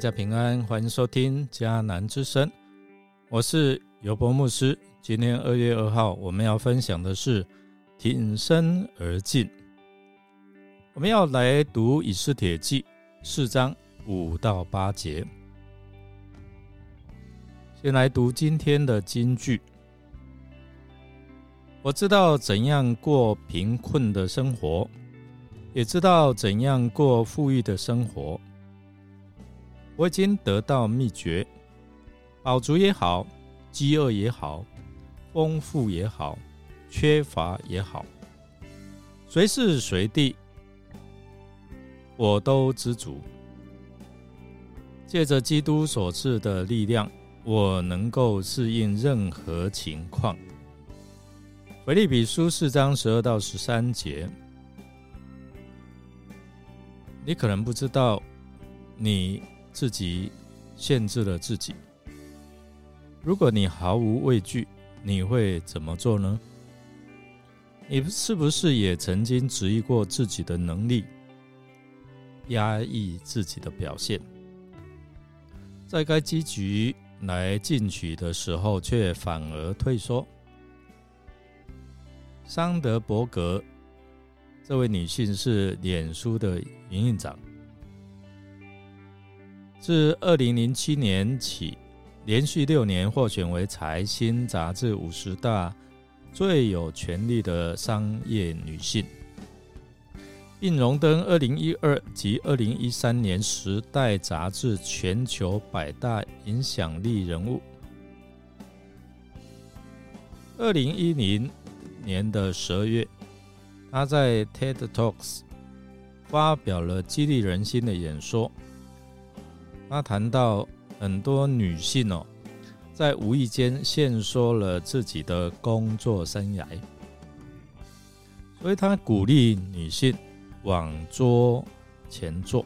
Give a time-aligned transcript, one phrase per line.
[0.00, 2.50] 大家平安，欢迎收听迦南之声，
[3.28, 4.78] 我是尤伯牧师。
[5.02, 7.46] 今天二月二号，我们要分享的是
[7.98, 9.46] 挺身而进。
[10.94, 12.82] 我们要来读以斯帖记
[13.22, 13.76] 四章
[14.06, 15.22] 五到八节。
[17.82, 19.60] 先来读今天的金句。
[21.82, 24.88] 我知道怎样过贫困的生活，
[25.74, 28.40] 也知道怎样过富裕的生活。
[30.00, 31.46] 我已经得到秘诀，
[32.42, 33.26] 饱足也好，
[33.70, 34.64] 饥饿也好，
[35.30, 36.38] 丰富也好，
[36.88, 38.06] 缺乏也好，
[39.28, 40.34] 随时随地，
[42.16, 43.20] 我都知足。
[45.06, 47.06] 借着基督所赐的力量，
[47.44, 50.34] 我能够适应任何情况。
[51.84, 54.26] 腓利比书四章十二到十三节，
[57.26, 58.22] 你可能不知道，
[58.96, 59.42] 你。
[59.72, 60.30] 自己
[60.76, 61.74] 限制了自己。
[63.22, 64.66] 如果你毫无畏惧，
[65.02, 66.40] 你会怎么做呢？
[67.88, 71.04] 你是不是也曾经质疑过自己的能力，
[72.48, 74.20] 压抑自己的表现，
[75.86, 80.26] 在该积极来进取的时候，却反而退缩？
[82.44, 83.62] 桑德伯格
[84.64, 86.60] 这位女性是脸书的
[86.90, 87.38] 营运长。
[89.80, 91.78] 自二零零七年起，
[92.26, 95.74] 连续六年获选为《财新》杂志五十大
[96.34, 99.06] 最有权力的商业女性，
[100.60, 107.62] 并荣登二零一二及二零一三年《时代》杂志全球百大影响力人物。
[110.58, 111.50] 二零一零
[112.04, 113.08] 年的十二月，
[113.90, 115.40] 她在 TED Talks
[116.26, 118.52] 发表了激励人心的演说。
[119.90, 120.66] 他谈到
[121.00, 122.24] 很多女性哦，
[122.94, 126.64] 在无意间限缩了自己的工作生涯，
[128.62, 130.16] 所以他鼓励女性
[130.62, 131.64] 往桌
[132.08, 132.64] 前坐，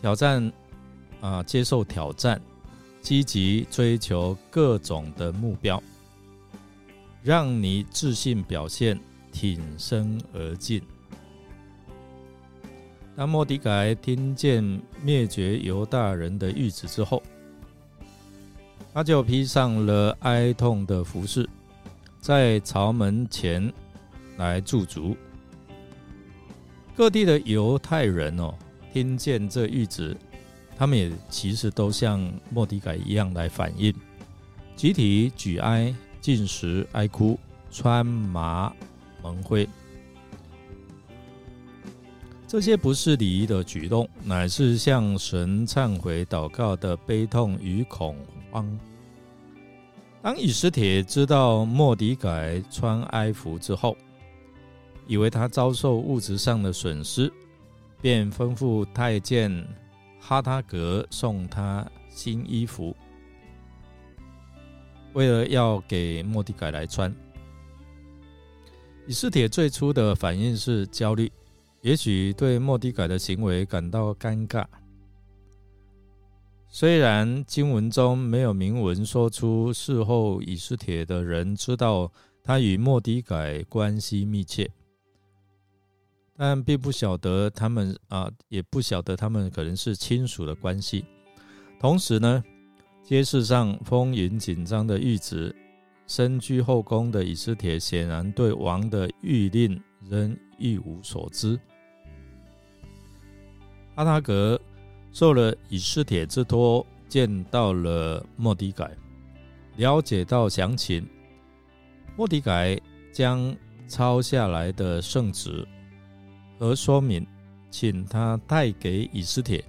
[0.00, 0.50] 挑战
[1.20, 2.40] 啊，接受挑战，
[3.02, 5.82] 积极追求各种的目标，
[7.22, 8.98] 让你自信表现，
[9.30, 10.80] 挺身而进。
[13.14, 17.22] 当莫迪改听见灭绝犹大人的谕旨之后，
[18.94, 21.48] 他就披上了哀痛的服饰，
[22.20, 23.70] 在朝门前
[24.38, 25.16] 来驻足。
[26.96, 28.54] 各地的犹太人哦，
[28.92, 30.16] 听见这谕旨，
[30.76, 33.94] 他们也其实都像莫迪改一样来反应，
[34.74, 37.38] 集体举哀、进食、哀哭、
[37.70, 38.72] 穿麻
[39.22, 39.68] 蒙灰。
[42.52, 48.14] 这些不是礼仪的举动，乃是向神忏悔祷告的悲痛与恐
[48.50, 48.78] 慌。
[50.20, 53.96] 当以斯帖知道莫迪改穿哀服之后，
[55.06, 57.32] 以为他遭受物质上的损失，
[58.02, 59.66] 便吩咐太监
[60.20, 62.94] 哈他格送他新衣服，
[65.14, 67.10] 为了要给莫迪改来穿。
[69.06, 71.32] 以斯帖最初的反应是焦虑。
[71.82, 74.64] 也许对莫迪改的行为感到尴尬。
[76.68, 82.10] 虽然经文中没有明文说出事后以斯帖的人知道
[82.42, 84.70] 他与莫迪改关系密切，
[86.36, 91.04] 但并不晓得他们啊，也不晓得他们可能是亲属的关系。
[91.80, 92.42] 同时呢，
[93.02, 95.54] 街市上风云紧张的谕旨，
[96.06, 101.58] 身居后宫的以斯帖显然对王的谕令仍一无所知。
[104.02, 104.60] 哈塔格
[105.12, 108.90] 受了以斯帖之托，见到了莫迪改，
[109.76, 111.08] 了解到详情。
[112.16, 112.76] 莫迪改
[113.12, 113.56] 将
[113.86, 115.64] 抄下来的圣旨
[116.58, 117.24] 和说明，
[117.70, 119.64] 请他带给以斯帖。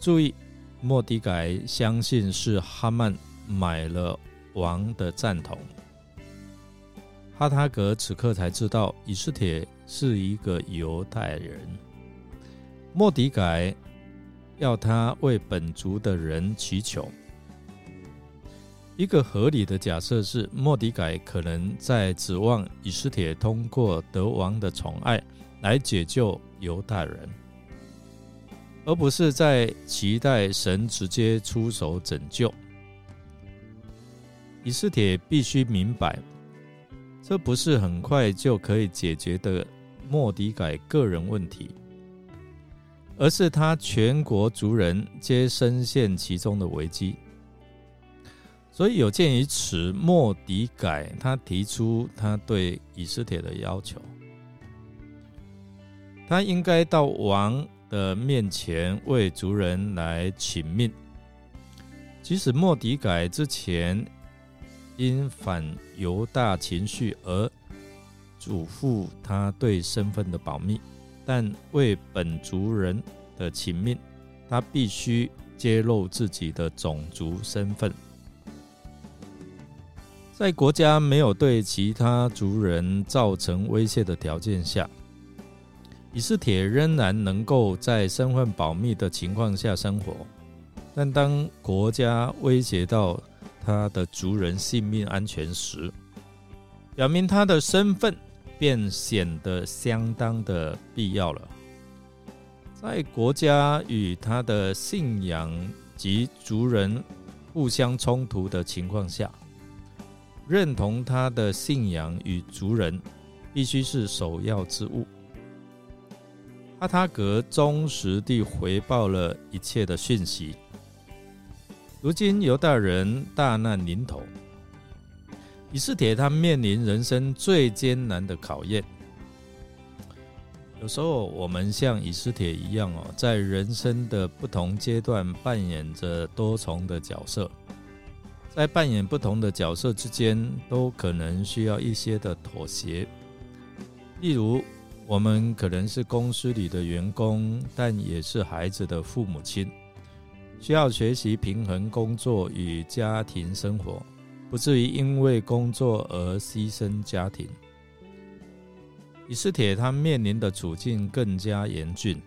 [0.00, 0.34] 注意，
[0.80, 3.16] 莫迪改相信是哈曼
[3.46, 4.18] 买了
[4.54, 5.56] 王的赞同。
[7.38, 11.60] 哈塔格此刻才知道，以斯帖是一个犹太人。
[12.96, 13.74] 莫迪改
[14.58, 17.10] 要他为本族的人祈求。
[18.96, 25.20] 一个合理的假设是，莫迪改可能在指望以斯帖通过德王的宠爱
[25.60, 27.28] 来解救犹大人，
[28.84, 32.54] 而不是在期待神直接出手拯救。
[34.62, 36.16] 以斯帖必须明白，
[37.20, 39.66] 这不是很快就可以解决的
[40.08, 41.68] 莫迪改个人问题。
[43.16, 47.16] 而是他全国族人皆深陷其中的危机。
[48.70, 54.02] 所以有鉴于此，莫迪改他提出他对以斯帖的要求，
[56.26, 60.92] 他应该到王的面前为族人来请命。
[62.20, 64.04] 即使莫迪改之前
[64.96, 65.64] 因反
[65.96, 67.48] 犹大情绪而
[68.40, 70.80] 嘱咐他对身份的保密，
[71.24, 73.02] 但为本族人
[73.36, 73.98] 的情命，
[74.48, 77.92] 他必须揭露自己的种族身份。
[80.32, 84.88] 在国家没有对其他族人造成威胁的条件下，
[86.12, 90.14] 以斯帖仍然能够在身份保密的情况下生活。
[90.92, 93.20] 但当国家威胁到
[93.64, 95.92] 他的族人性命安全时，
[96.94, 98.14] 表明他的身份
[98.64, 101.48] 便显得相当的必要了。
[102.72, 105.52] 在国家与他的信仰
[105.98, 107.04] 及族人
[107.52, 109.30] 互相冲突的情况下。
[110.48, 112.98] 认同他的信仰与族人，
[113.52, 115.06] 必须是首要之务。
[116.78, 120.56] 阿塔格忠实地回报了一切的讯息。
[122.00, 124.22] 如今犹大人大难临头，
[125.74, 128.80] 以斯帖他面临人生最艰难的考验。
[130.80, 137.50] 有时候我们像以斯帖一样哦，在人生的不同阶段扮演着多重的角色。
[138.50, 143.04] 在扮演不同的角色之间，都可能需要一些的妥协。
[144.20, 144.62] 例如，
[145.08, 149.68] 我们可能是公司里的员工，但也是孩子的父母亲，
[150.60, 154.00] 需要学习平衡工作与家庭生活，
[154.54, 157.48] 不至于因为工作而牺牲家庭。
[159.26, 162.22] 以斯帖他面临的处境更加严峻，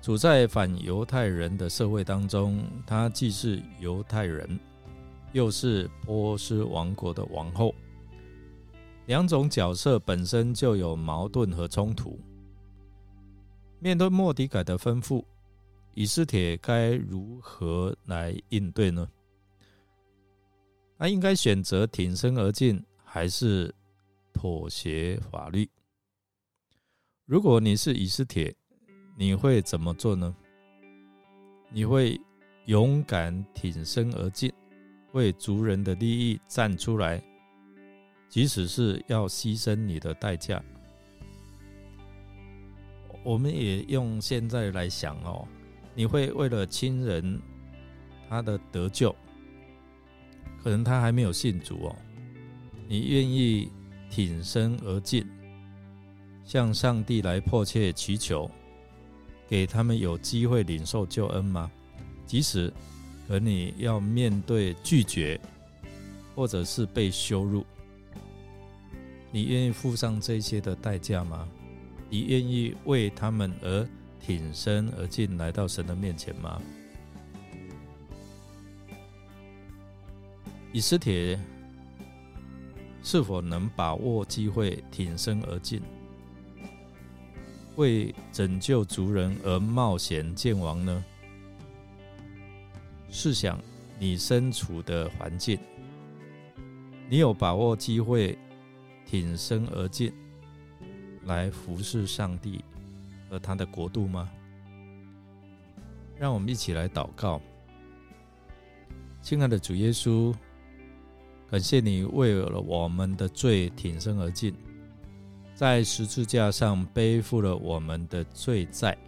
[0.00, 4.58] 处在反犹太人的社会当中，他既是犹太人。
[5.32, 7.74] 又是波斯王国的王后，
[9.04, 12.18] 两种角色本身就有矛盾和冲突。
[13.80, 15.22] 面对莫迪改的吩咐，
[15.92, 19.06] 以斯帖该如何来应对呢？
[20.98, 23.74] 那应该选择挺身而进，还是
[24.32, 25.68] 妥协法律？
[27.26, 28.54] 如果你是以斯帖，
[29.16, 30.34] 你会怎么做呢？
[31.70, 32.18] 你会
[32.64, 34.52] 勇敢挺身而进？
[35.12, 37.22] 为族人的利益站出来，
[38.28, 40.62] 即使是要牺牲你的代价。
[43.24, 45.48] 我们也用现在来想哦，
[45.94, 47.40] 你会为了亲人
[48.28, 49.14] 他的得救，
[50.66, 51.96] 可能他还没有信主哦，
[52.88, 53.70] 你愿意
[54.10, 55.24] 挺身而进，
[56.44, 58.50] 向上帝来迫切祈求，
[59.48, 61.70] 给他们有机会领受救恩吗？
[62.26, 62.72] 即使。
[63.28, 65.40] 可你要面对拒绝，
[66.34, 67.64] 或者是被羞辱，
[69.30, 71.46] 你愿意付上这些的代价吗？
[72.10, 73.88] 你愿意为他们而
[74.20, 76.60] 挺身而进，来到神的面前吗？
[80.72, 81.38] 以斯帖
[83.02, 85.80] 是否能把握机会挺身而进，
[87.76, 91.04] 为拯救族人而冒险见王呢？
[93.08, 93.58] 试想
[93.98, 95.58] 你身处的环境，
[97.08, 98.36] 你有把握机会
[99.06, 100.12] 挺身而进，
[101.24, 102.62] 来服侍上帝
[103.30, 104.28] 和他的国度吗？
[106.18, 107.40] 让我们一起来祷告，
[109.22, 110.34] 亲爱的主耶稣，
[111.50, 114.52] 感谢你为了我们的罪挺身而进，
[115.54, 118.98] 在十字架上背负了我们的罪债，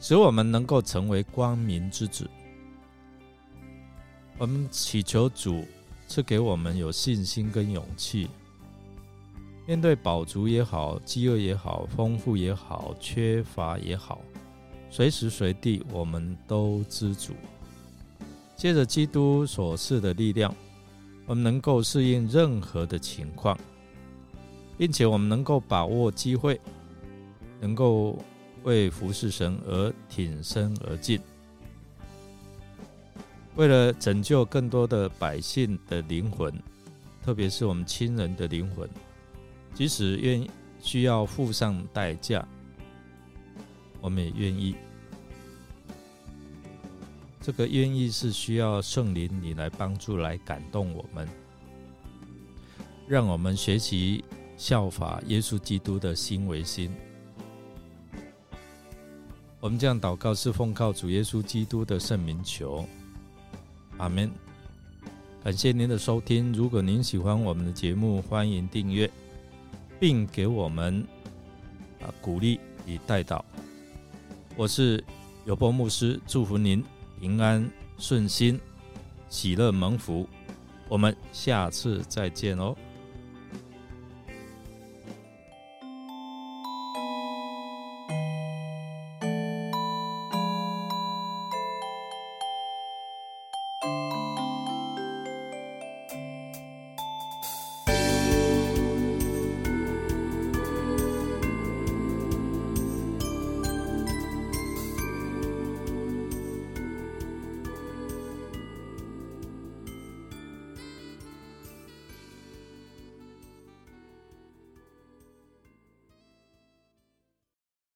[0.00, 2.28] 使我们能够成为光明之子。
[4.36, 5.64] 我们祈求主
[6.08, 8.28] 赐给我们有信心跟勇气，
[9.64, 14.20] 面对饱足也好、饥饿也好、丰富也好、缺乏也好，
[14.90, 17.32] 随时随地我们都知足。
[18.56, 20.54] 借着基督所赐的力量，
[21.26, 23.58] 我们能够适应任何的情况，
[24.76, 26.60] 并且我们能够把握机会，
[27.60, 28.18] 能够
[28.62, 31.18] 为服侍神而挺身而进。
[33.56, 36.52] 为了拯救更多的百姓的灵魂，
[37.22, 38.88] 特别是我们亲人的灵魂，
[39.74, 40.46] 即使愿
[40.80, 42.46] 需要付上代价，
[44.00, 44.74] 我们也愿意。
[47.44, 51.28] 这个愿意是需要圣灵你来帮助、来感动我们，
[53.06, 54.24] 让我们学习
[54.56, 56.90] 效法耶稣基督的心为心。
[59.60, 62.86] 我们这样祷告是奉靠主耶稣基督的圣名求，
[63.98, 64.30] 阿门。
[65.42, 69.10] 感谢您的收听，如果您喜欢我们的节目，欢迎订阅，
[70.00, 71.06] 并给我们
[72.00, 73.44] 啊鼓励与带导。
[74.56, 75.04] 我是
[75.44, 76.82] 有波牧师，祝福您
[77.18, 78.60] 平安顺心，
[79.28, 80.28] 喜乐蒙福。
[80.88, 82.76] 我们下次再见哦。